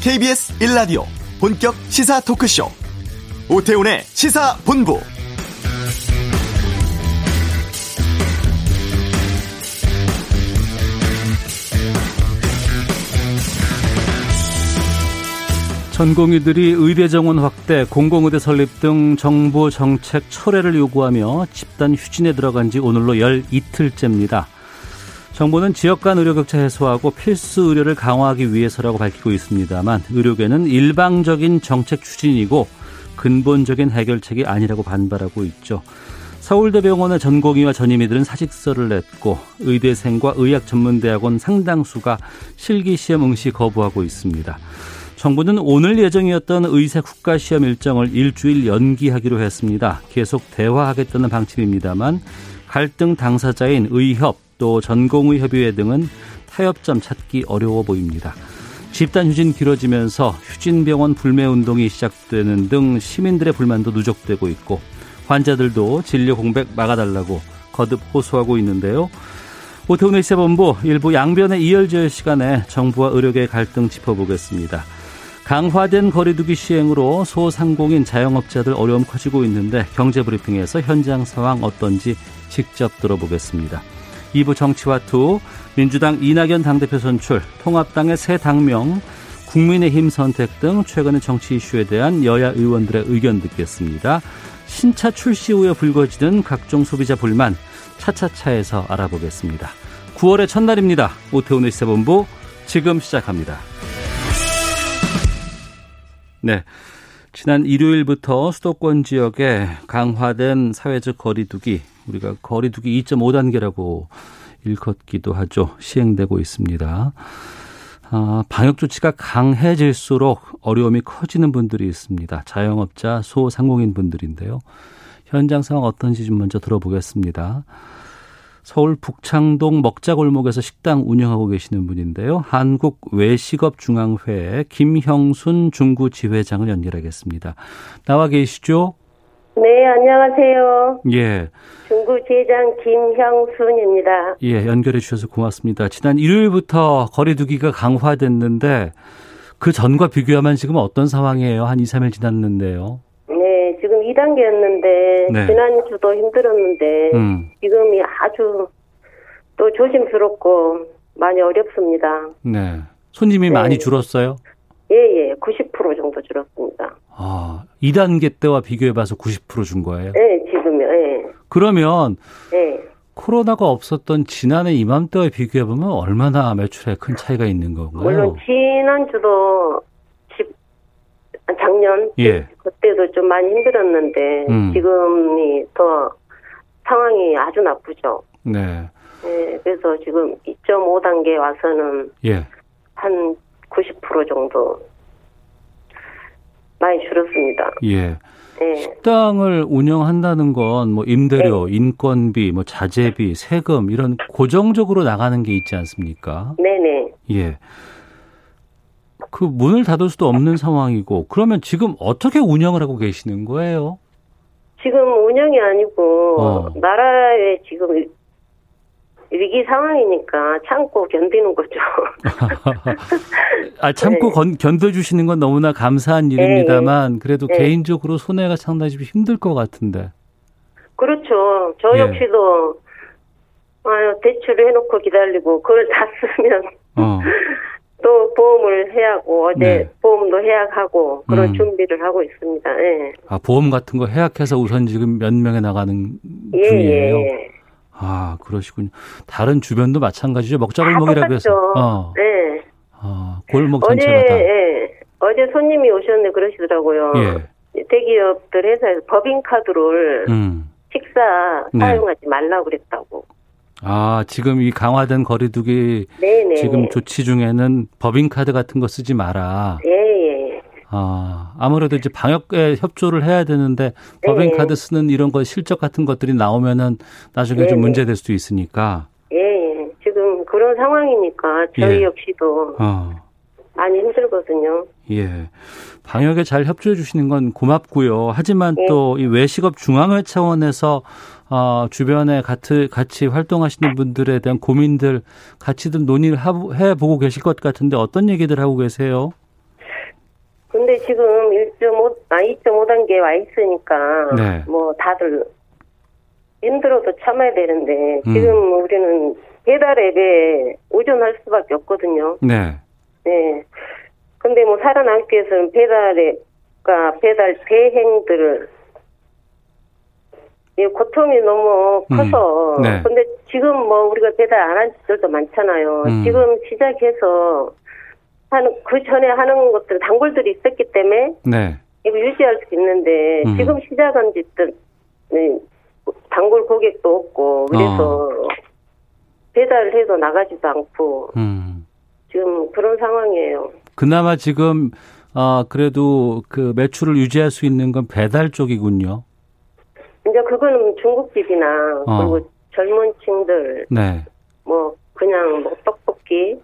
[0.00, 1.04] KBS 1라디오
[1.40, 2.64] 본격 시사 토크쇼
[3.50, 4.98] 오태훈의 시사본부
[15.90, 22.78] 전공의들이 의대 정원 확대, 공공의대 설립 등 정부 정책 철회를 요구하며 집단 휴진에 들어간 지
[22.78, 24.48] 오늘로 열 이틀째입니다.
[25.32, 32.02] 정부는 지역 간 의료 격차 해소하고 필수 의료를 강화하기 위해서라고 밝히고 있습니다만 의료계는 일방적인 정책
[32.02, 32.66] 추진이고
[33.16, 35.82] 근본적인 해결책이 아니라고 반발하고 있죠.
[36.40, 42.18] 서울대병원의 전공의와 전임의들은 사직서를 냈고 의대생과 의학전문대학원 상당수가
[42.56, 44.58] 실기시험 응시 거부하고 있습니다.
[45.16, 50.00] 정부는 오늘 예정이었던 의사 국가시험 일정을 일주일 연기하기로 했습니다.
[50.10, 52.22] 계속 대화하겠다는 방침입니다만
[52.66, 56.08] 갈등 당사자인 의협 또 전공의 협의회 등은
[56.48, 58.34] 타협점 찾기 어려워 보입니다.
[58.92, 64.80] 집단 휴진 길어지면서 휴진병원 불매 운동이 시작되는 등 시민들의 불만도 누적되고 있고
[65.26, 67.40] 환자들도 진료 공백 막아달라고
[67.72, 69.08] 거듭 호소하고 있는데요.
[69.88, 74.84] 오태훈의 시사본부 일부 양변의 이열저열 시간에 정부와 의료계의 갈등 짚어보겠습니다.
[75.44, 82.14] 강화된 거리두기 시행으로 소상공인 자영업자들 어려움 커지고 있는데 경제브리핑에서 현장 상황 어떤지
[82.50, 83.82] 직접 들어보겠습니다.
[84.34, 85.40] 2부 정치와 투
[85.74, 89.00] 민주당 이낙연 당대표 선출 통합당의 새 당명
[89.46, 94.20] 국민의힘 선택 등 최근의 정치 이슈에 대한 여야 의원들의 의견 듣겠습니다.
[94.66, 97.56] 신차 출시 후에 불거지는 각종 소비자 불만
[97.98, 99.68] 차차차에서 알아보겠습니다.
[100.14, 101.10] 9월의 첫날입니다.
[101.32, 102.26] 오태훈의 시사본부
[102.66, 103.58] 지금 시작합니다.
[106.40, 106.62] 네.
[107.32, 111.80] 지난 일요일부터 수도권 지역에 강화된 사회적 거리두기,
[112.10, 114.06] 우리가 거리두기 2.5단계라고
[114.64, 115.70] 일컫기도 하죠.
[115.78, 117.12] 시행되고 있습니다.
[118.12, 122.42] 아, 방역 조치가 강해질수록 어려움이 커지는 분들이 있습니다.
[122.44, 124.58] 자영업자, 소상공인 분들인데요.
[125.26, 127.64] 현장 상황 어떤지 좀 먼저 들어보겠습니다.
[128.64, 132.44] 서울 북창동 먹자골목에서 식당 운영하고 계시는 분인데요.
[132.46, 137.54] 한국 외식업 중앙회 김형순 중구 지회장을 연결하겠습니다.
[138.04, 138.94] 나와 계시죠?
[139.56, 141.00] 네, 안녕하세요.
[141.12, 141.48] 예.
[141.88, 144.36] 중구 지회장 김형순입니다.
[144.42, 145.88] 예, 연결해 주셔서 고맙습니다.
[145.88, 148.92] 지난 일요일부터 거리두기가 강화됐는데
[149.58, 151.64] 그 전과 비교하면 지금 어떤 상황이에요?
[151.64, 153.00] 한 2, 3일 지났는데요.
[153.28, 155.46] 네, 지금 2단계였는데 네.
[155.46, 157.50] 지난주도 힘들었는데 음.
[157.60, 158.68] 지금이 아주
[159.56, 160.86] 또 조심스럽고
[161.16, 162.28] 많이 어렵습니다.
[162.42, 162.80] 네.
[163.12, 163.54] 손님이 네.
[163.54, 164.36] 많이 줄었어요?
[164.90, 165.34] 예, 예.
[165.34, 166.96] 90% 정도 줄었습니다.
[167.16, 170.12] 아, 2단계 때와 비교해 봐서 90%준 거예요?
[170.16, 170.84] 예, 지금요.
[170.84, 171.26] 예.
[171.48, 172.16] 그러면
[172.52, 172.80] 예.
[173.14, 178.02] 코로나가 없었던 지난해 이맘때와 비교해 보면 얼마나 매출에 큰 차이가 있는 건가요?
[178.02, 179.80] 물론 지난주도
[180.36, 180.48] 집
[181.46, 182.46] 아, 작년 예.
[182.58, 184.72] 그때도 좀 많이 힘들었는데 음.
[184.72, 186.10] 지금이 더
[186.84, 188.22] 상황이 아주 나쁘죠.
[188.42, 188.88] 네.
[189.22, 192.46] 네, 그래서 지금 2.5 단계 와서는 예.
[192.94, 193.36] 한
[193.70, 194.78] 90% 정도
[196.78, 197.70] 많이 줄었습니다.
[197.84, 198.16] 예.
[198.58, 205.76] 네, 식당을 운영한다는 건 뭐 임대료, 인건비, 뭐 자재비, 세금 이런 고정적으로 나가는 게 있지
[205.76, 206.54] 않습니까?
[206.58, 207.08] 네네.
[207.32, 207.58] 예.
[209.30, 213.98] 그 문을 닫을 수도 없는 상황이고 그러면 지금 어떻게 운영을 하고 계시는 거예요?
[214.82, 216.68] 지금 운영이 아니고 어.
[216.74, 218.04] 나라에 지금
[219.32, 221.70] 위- 위기 상황이니까 참고 견디는 거죠.
[223.80, 224.32] 아, 참고 네.
[224.34, 227.58] 건- 견뎌주시는 건 너무나 감사한 일입니다만 그래도 네.
[227.58, 230.10] 개인적으로 손해가 상당히 좀 힘들 것 같은데.
[230.96, 231.74] 그렇죠.
[231.80, 232.00] 저 예.
[232.00, 232.74] 역시도
[233.84, 236.62] 아유, 대출을 해놓고 기다리고 그걸 다 쓰면
[236.96, 237.20] 어.
[238.02, 239.88] 또 보험을 해야 하고 어제 네.
[240.02, 241.54] 보험도 해약하고 그런 음.
[241.54, 242.70] 준비를 하고 있습니다.
[242.82, 243.12] 예.
[243.28, 246.12] 아, 보험 같은 거 해약해서 우선 지금 몇 명에 나가는
[246.54, 247.16] 예, 중이에요.
[247.18, 247.48] 예.
[248.02, 248.88] 아, 그러시군요.
[249.26, 250.58] 다른 주변도 마찬가지죠.
[250.58, 251.50] 먹자골목이라고 해서.
[251.50, 251.72] 똑같죠.
[251.76, 252.12] 어.
[252.16, 252.62] 네.
[252.92, 254.38] 아, 골목 어제 전체가 다.
[254.40, 254.90] 예.
[255.20, 257.12] 어제 손님이 오셨는데 그러시더라고요.
[257.16, 257.82] 예.
[257.88, 260.70] 대기업들 회사에서 법인카드를 음.
[260.92, 261.20] 식사
[261.72, 261.80] 네.
[261.80, 263.24] 사용하지 말라고 그랬다고.
[263.82, 266.54] 아, 지금 이 강화된 거리두기 네네.
[266.56, 269.78] 지금 조치 중에는 법인카드 같은 거 쓰지 마라.
[269.86, 269.99] 예, 예.
[270.90, 273.92] 아, 아무래도 이제 방역에 협조를 해야 되는데
[274.22, 274.26] 네.
[274.26, 276.98] 법인 카드 쓰는 이런 거 실적 같은 것들이 나오면은
[277.32, 277.82] 나중에 좀 네.
[277.82, 279.06] 문제될 수도 있으니까.
[279.32, 279.90] 예, 예.
[280.02, 282.02] 지금 그런 상황이니까 저희 예.
[282.02, 283.14] 역시도 어.
[283.74, 284.84] 많이 힘들거든요.
[285.12, 285.48] 예.
[286.02, 288.30] 방역에 잘 협조해 주시는 건 고맙고요.
[288.34, 288.86] 하지만 네.
[288.86, 291.02] 또이 외식업 중앙회 차원에서
[291.50, 295.22] 어, 주변에 같이, 같이 활동하시는 분들에 대한 고민들
[295.58, 299.32] 같이 좀 논의를 해보고 계실 것 같은데 어떤 얘기들 하고 계세요?
[300.70, 304.64] 근데 지금 1.5, 아, 2.5단계 와 있으니까, 네.
[304.68, 305.44] 뭐, 다들
[306.62, 308.32] 힘들어도 참아야 되는데, 음.
[308.32, 309.34] 지금 우리는
[309.64, 312.36] 배달 앱에 의존할 수밖에 없거든요.
[312.40, 312.76] 네.
[313.24, 313.64] 네.
[314.38, 318.68] 근데 뭐, 살아남기 위해서는 배달 앱과 배달 대행들을,
[320.78, 322.16] 이 고통이 너무 음.
[322.16, 323.00] 커서, 네.
[323.02, 326.02] 근데 지금 뭐, 우리가 배달 안 한 집들도 많잖아요.
[326.06, 326.22] 음.
[326.24, 327.74] 지금 시작해서,
[328.50, 331.78] 하는, 그 전에 하는 것들, 단골들이 있었기 때문에, 네.
[332.04, 333.56] 이거 유지할 수 있는데 음.
[333.56, 334.72] 지금 시작한 집들
[335.30, 335.58] 네,
[336.30, 338.48] 단골 고객도 없고 그래서 어.
[339.52, 341.86] 배달을 해도 나가지도 않고 음.
[342.30, 343.70] 지금 그런 상황이에요.
[343.94, 344.90] 그나마 지금
[345.34, 349.24] 아 그래도 그 매출을 유지할 수 있는 건 배달 쪽이군요.
[350.26, 352.18] 이제 그거는 중국집이나 어.
[352.18, 354.24] 그리고 젊은 층들 네.
[354.64, 356.09] 뭐 그냥 뭐 떡볶이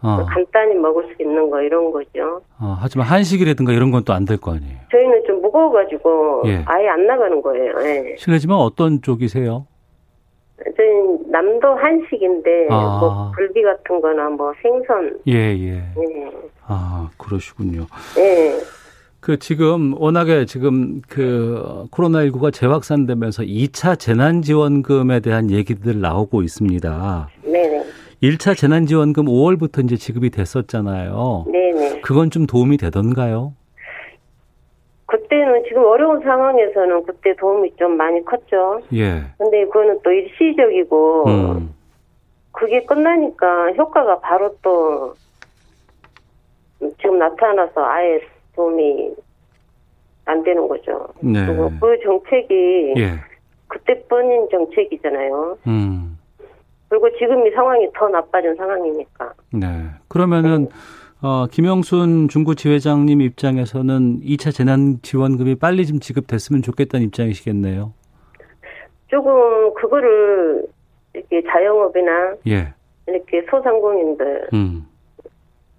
[0.03, 0.25] 어.
[0.29, 2.41] 간단히 먹을 수 있는 거 이런 거죠.
[2.61, 4.77] 어, 하지만 한식이라든가 이런 건 또 안 될 거 아니에요.
[4.91, 6.63] 저희는 좀 무거워가지고 예.
[6.67, 7.73] 아예 안 나가는 거예요.
[7.83, 8.17] 예.
[8.19, 9.67] 실례지만 어떤 쪽이세요?
[10.77, 10.87] 저희
[11.31, 12.99] 남도 한식인데 아.
[13.01, 15.69] 뭐 굴비 같은 거나 뭐 생선 예, 예.
[15.75, 16.31] 예.
[16.67, 17.87] 아, 그러시군요.
[18.19, 18.55] 예.
[19.21, 27.29] 그 지금 워낙에 지금 그 코로나19가 재확산되면서 2차 재난지원금에 대한 얘기들 나오고 있습니다.
[27.43, 27.85] 네네.
[28.27, 31.45] 1차 재난지원금 5월부터 이제 지급이 됐었잖아요.
[31.47, 32.01] 네네.
[32.01, 33.55] 그건 좀 도움이 되던가요?
[35.07, 38.81] 그때는 지금 어려운 상황에서는 그때 도움이 좀 많이 컸죠.
[38.93, 39.23] 예.
[39.39, 41.75] 근데 그거는 또 일시적이고 음.
[42.51, 45.15] 그게 끝나니까 효과가 바로 또
[46.99, 48.21] 지금 나타나서 아예
[48.57, 49.15] 도움이
[50.25, 51.07] 안 되는 거죠.
[51.21, 51.47] 네.
[51.47, 53.13] 그리고 그 정책이 예.
[53.69, 55.59] 그때뿐인 정책이잖아요.
[55.69, 56.16] 음.
[56.89, 59.33] 그리고 지금 이 상황이 더 나빠진 상황이니까.
[59.53, 59.67] 네.
[60.09, 60.69] 그러면은
[61.23, 67.93] 어, 김영순 중구지회장님 입장에서는 2차 재난지원금이 빨리 좀 지급됐으면 좋겠다는 입장이시겠네요.
[69.09, 70.67] 조금 그거를
[71.15, 72.75] 이렇게 자영업이나 예.
[73.07, 74.87] 이렇게 소상공인들 음.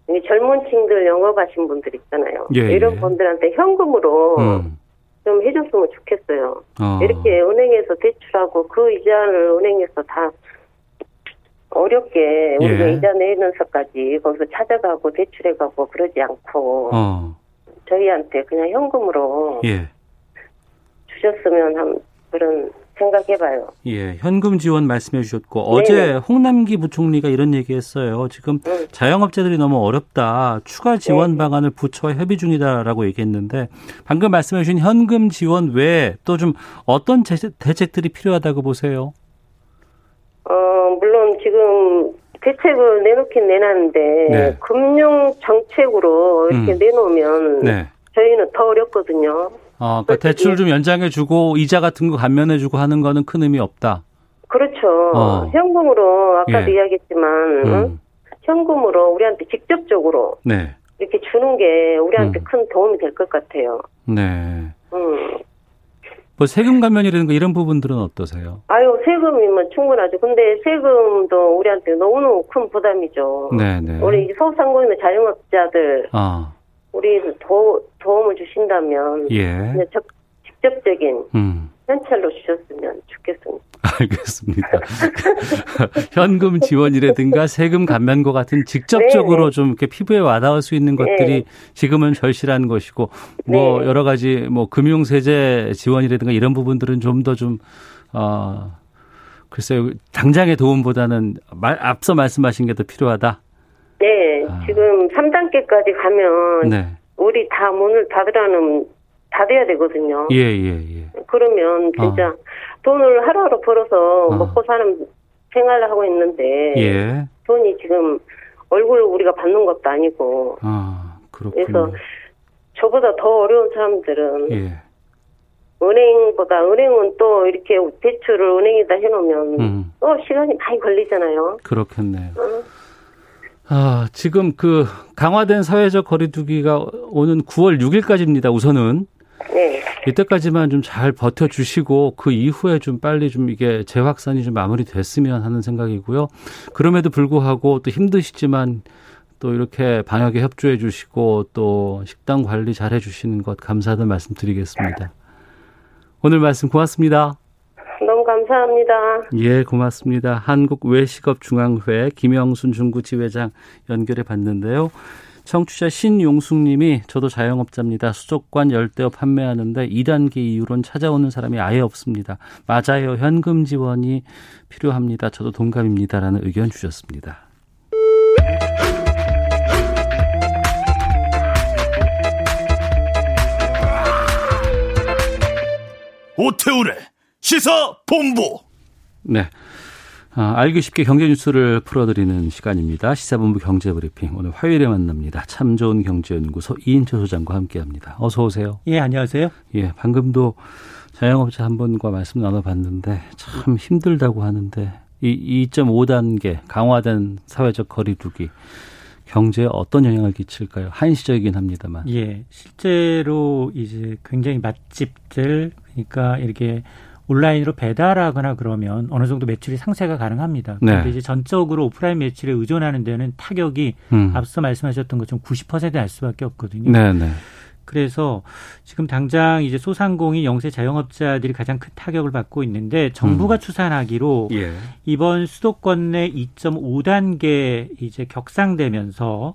[0.10, 2.48] 이 젊은 층들 영업하신 분들 있잖아요.
[2.56, 3.00] 예, 이런 예.
[3.00, 4.78] 분들한테 현금으로 음.
[5.26, 6.64] 좀 해줬으면 좋겠어요.
[6.80, 7.00] 어.
[7.04, 10.32] 이렇게 은행에서 대출하고 그 이자를 은행에서 다
[11.70, 12.94] 어렵게 우리가 예.
[12.94, 17.36] 이자 내면서까지 거기서 찾아가고 대출해가고 그러지 않고 어.
[17.90, 19.88] 저희한테 그냥 현금으로 예.
[21.08, 22.00] 주셨으면 한
[22.32, 23.68] 그런 생각해봐요.
[23.86, 28.28] 예, 현금 지원 말씀해 주셨고 어제 홍남기 부총리가 이런 얘기했어요.
[28.30, 28.88] 지금 응.
[28.92, 30.62] 자영업자들이 너무 어렵다.
[30.64, 33.68] 추가 지원 방안을 부처와 협의 중이다라고 얘기했는데
[34.04, 36.54] 방금 말씀해 주신 현금 지원 외에 또 좀
[36.86, 39.14] 어떤 제- 대책들이 필요하다고 보세요?
[41.48, 42.12] 어 지금
[42.42, 44.00] 대책을 내놓긴 내놨는데
[44.30, 44.58] 네.
[44.60, 46.78] 금융 정책으로 이렇게 음.
[46.80, 47.88] 내놓으면 네.
[48.14, 49.50] 저희는 더 어렵거든요.
[49.80, 53.60] 어, 그러니까 대출 좀 연장해 주고 이자 같은 거 감면해 주고 하는 거는 큰 의미
[53.60, 54.04] 없다.
[54.48, 55.12] 그렇죠.
[55.14, 55.50] 어.
[55.52, 56.76] 현금으로 아까도 예.
[56.76, 57.74] 이야기했지만 응?
[57.74, 58.00] 음.
[58.44, 60.76] 현금으로 우리한테 직접적으로 네.
[61.00, 62.44] 이렇게 주는 게 우리한테 음.
[62.44, 63.82] 큰 도움이 될 것 같아요.
[64.06, 64.22] 네.
[64.94, 65.38] 음.
[66.38, 68.62] 뭐 세금 감면이라든가 이런 부분들은 어떠세요?
[68.68, 70.20] 아유 세금이면 충분하죠.
[70.20, 73.50] 근데 세금도 우리한테 너무너무 큰 부담이죠.
[73.58, 74.00] 네, 네.
[74.00, 76.54] 우리 소상공인 자영업자들 아,
[76.92, 79.74] 우리 도, 도움을 주신다면 예.
[79.92, 80.06] 적,
[80.46, 81.70] 직접적인 음.
[81.88, 83.66] 현찰로 주셨으면 좋겠습니다.
[84.00, 84.70] 알겠습니다.
[86.12, 89.52] 현금 지원이라든가 세금 감면과 같은 직접적으로 네, 네.
[89.52, 93.10] 좀 이렇게 피부에 와닿을 수 있는 것들이 지금은 절실한 것이고
[93.46, 93.88] 뭐 네.
[93.88, 97.60] 여러 가지 뭐 금융 세제 지원이라든가 이런 부분들은 좀 더좀
[98.14, 98.74] 어,
[99.50, 103.42] 글쎄요 당장의 도움보다는 말, 앞서 말씀하신 게 더 필요하다.
[104.00, 104.62] 네, 아.
[104.68, 106.86] 지금 3단계까지 가면 네.
[107.16, 108.86] 우리 다 문을 닫으라는
[109.32, 110.28] 닫아야 되거든요.
[110.32, 111.12] 예, 예, 예.
[111.28, 112.34] 그러면 진짜
[112.84, 114.36] 돈을 하루하루 벌어서 어.
[114.36, 115.06] 먹고 사는
[115.54, 117.26] 생활을 하고 있는데 예.
[117.46, 118.20] 돈이 지금
[118.70, 121.66] 얼굴 우리가 받는 것도 아니고 아, 그렇군요.
[121.66, 121.92] 그래서
[122.76, 124.72] 저보다 더 어려운 사람들은 예.
[125.82, 129.94] 은행보다 은행은 또 이렇게 대출을 은행에다 해놓으면 음.
[130.00, 131.58] 또 시간이 많이 걸리잖아요.
[131.64, 132.30] 그렇겠네요.
[132.38, 132.64] 어.
[133.70, 138.54] 아, 지금 그 강화된 사회적 거리두기가 오는 9월 6일까지입니다.
[138.54, 139.06] 우선은
[139.54, 145.62] 네, 이때까지만 좀 잘 버텨주시고 그 이후에 좀 빨리 좀 이게 재확산이 좀 마무리됐으면 하는
[145.62, 146.28] 생각이고요.
[146.74, 148.82] 그럼에도 불구하고 또 힘드시지만
[149.40, 155.12] 또 이렇게 방역에 협조해 주시고 또 식당 관리 잘 해주시는 것 감사하다는 말씀 드리겠습니다.
[156.24, 157.38] 오늘 말씀 고맙습니다.
[158.06, 158.94] 너무 감사합니다.
[159.36, 160.36] 예, 고맙습니다.
[160.36, 163.52] 한국외식업중앙회 김영순 중구지회장
[163.90, 164.92] 연결해 봤는데요.
[165.48, 168.12] 청취자 신용숙님이 저도 자영업자입니다.
[168.12, 172.38] 수족관 열대어 판매하는데 2단계 이후론 찾아오는 사람이 아예 없습니다.
[172.66, 173.16] 맞아요.
[173.16, 174.24] 현금 지원이
[174.68, 175.30] 필요합니다.
[175.30, 177.48] 저도 동감입니다라는 의견 주셨습니다.
[186.36, 186.94] 오태우래
[187.40, 188.60] 시사 본부.
[189.24, 189.50] 네.
[190.40, 193.16] 아, 알기 쉽게 경제 뉴스를 풀어드리는 시간입니다.
[193.16, 195.44] 시사본부 경제브리핑 오늘 화요일에 만납니다.
[195.48, 198.18] 참 좋은 경제연구소 이인철 소장과 함께합니다.
[198.20, 198.80] 어서 오세요.
[198.86, 199.50] 예, 안녕하세요.
[199.74, 200.54] 예, 방금도
[201.14, 208.52] 자영업자 한 분과 말씀 나눠봤는데 참 힘들다고 하는데 이 2.5단계 강화된 사회적 거리두기
[209.26, 210.90] 경제에 어떤 영향을 끼칠까요?
[210.92, 212.08] 한시적이긴 합니다만.
[212.10, 216.84] 예, 실제로 이제 굉장히 맛집들 그러니까 이렇게
[217.28, 220.78] 온라인으로 배달하거나 그러면 어느 정도 매출이 상쇄가 가능합니다.
[220.82, 220.92] 네.
[220.92, 224.32] 그런데 이제 전적으로 오프라인 매출에 의존하는 데는 타격이 음.
[224.34, 226.92] 앞서 말씀하셨던 것처럼 90%날 수밖에 없거든요.
[226.92, 227.30] 네, 네.
[227.88, 228.44] 그래서
[228.84, 233.60] 지금 당장 이제 소상공인 영세 자영업자들이 가장 큰 타격을 받고 있는데 정부가 음.
[233.60, 234.74] 추산하기로 예.
[235.06, 239.54] 이번 수도권 내 2.5단계 이제 격상되면서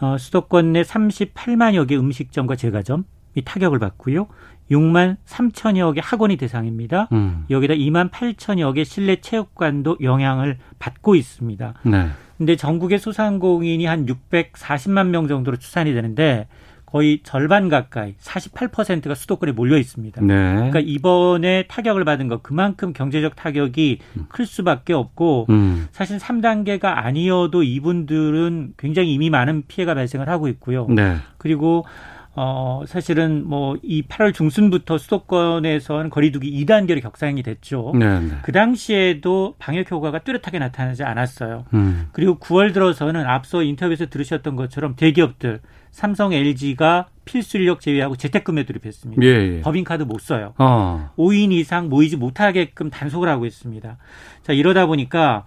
[0.00, 3.04] 어, 수도권 내 38만여 개 음식점과 제과점이
[3.44, 4.26] 타격을 받고요.
[4.70, 7.08] 6만 3천여 개 학원이 대상입니다.
[7.12, 7.44] 음.
[7.50, 11.74] 여기다 2만 8천여 개 실내 체육관도 영향을 받고 있습니다.
[11.84, 12.08] 네.
[12.38, 16.46] 근데 전국의 소상공인이 한 640만 명 정도로 추산이 되는데
[16.90, 20.20] 거의 절반 가까이 48%가 수도권에 몰려 있습니다.
[20.22, 20.54] 네.
[20.54, 23.98] 그러니까 이번에 타격을 받은 거 그만큼 경제적 타격이
[24.28, 25.86] 클 수밖에 없고 음.
[25.92, 30.88] 사실 3단계가 아니어도 이분들은 굉장히 이미 많은 피해가 발생을 하고 있고요.
[30.88, 31.16] 네.
[31.38, 31.84] 그리고
[32.34, 37.92] 어 사실은 뭐 이 8월 중순부터 수도권에서는 거리두기 2단계로 격상이 됐죠.
[37.94, 38.28] 네, 네.
[38.42, 41.64] 그 당시에도 방역 효과가 뚜렷하게 나타나지 않았어요.
[41.74, 42.08] 음.
[42.12, 45.60] 그리고 9월 들어서는 앞서 인터뷰에서 들으셨던 것처럼 대기업들
[45.90, 49.22] 삼성, LG가 필수 인력 제외하고 재택근무에 돌입했습니다.
[49.22, 49.60] 예, 예.
[49.60, 50.54] 법인카드 못 써요.
[50.58, 51.10] 어.
[51.16, 53.96] 5인 이상 모이지 못하게끔 단속을 하고 있습니다.
[54.42, 55.44] 자, 이러다 보니까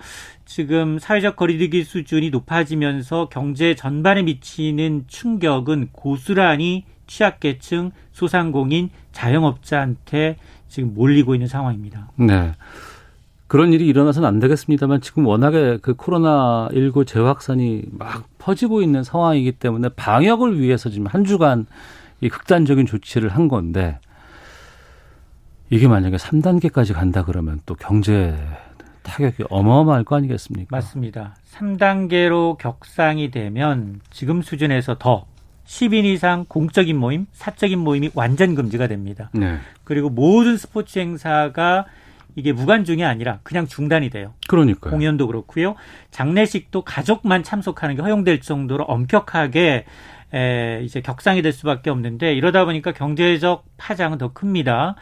[0.53, 11.33] 지금 사회적 거리두기 수준이 높아지면서 경제 전반에 미치는 충격은 고스란히 취약계층, 소상공인, 자영업자한테 지금 몰리고
[11.33, 12.11] 있는 상황입니다.
[12.17, 12.51] 네.
[13.47, 19.53] 그런 일이 일어나서는 안 되겠습니다만 지금 워낙에 그 코로나 19 재확산이 막 퍼지고 있는 상황이기
[19.53, 21.65] 때문에 방역을 위해서 지금 한 주간
[22.21, 23.97] 이 극단적인 조치를 한 건데
[25.71, 28.37] 이게 만약에 3단계까지 간다 그러면 또 경제
[29.03, 30.75] 타격이 어마어마할 거 아니겠습니까?
[30.75, 31.35] 맞습니다.
[31.51, 35.25] 3단계로 격상이 되면 지금 수준에서 더
[35.65, 39.29] 10인 이상 공적인 모임, 사적인 모임이 완전 금지가 됩니다.
[39.33, 39.57] 네.
[39.83, 41.85] 그리고 모든 스포츠 행사가
[42.35, 44.33] 이게 무관중이 아니라 그냥 중단이 돼요.
[44.47, 44.91] 그러니까요.
[44.91, 45.75] 공연도 그렇고요.
[46.11, 49.85] 장례식도 가족만 참석하는 게 허용될 정도로 엄격하게
[50.33, 54.95] 에, 이제 격상이 될 수밖에 없는데 이러다 보니까 경제적 파장은 더 큽니다.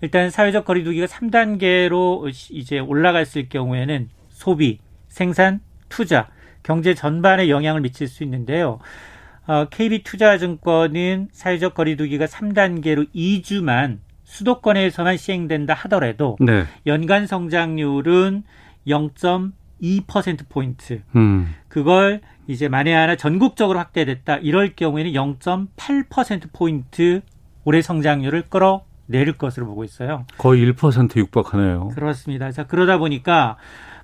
[0.00, 6.28] 일단 사회적 거리두기가 3단계로 이제 올라갔을 경우에는 소비, 생산, 투자,
[6.62, 8.80] 경제 전반에 영향을 미칠 수 있는데요.
[9.46, 16.64] 어, KB투자증권은 사회적 거리두기가 3단계로 2주만 수도권에서만 시행된다 하더라도 네.
[16.86, 18.42] 연간 성장률은
[18.86, 21.02] 0.2% 포인트.
[21.14, 21.54] 음.
[21.68, 24.38] 그걸 이제 만에 하나 전국적으로 확대됐다.
[24.38, 27.20] 이럴 경우에는 0.8% 포인트
[27.64, 30.26] 올해 성장률을 끌어 내릴 것으로 보고 있어요.
[30.38, 31.88] 거의 1% 육박하네요.
[31.94, 32.50] 그렇습니다.
[32.50, 33.56] 자, 그러다 보니까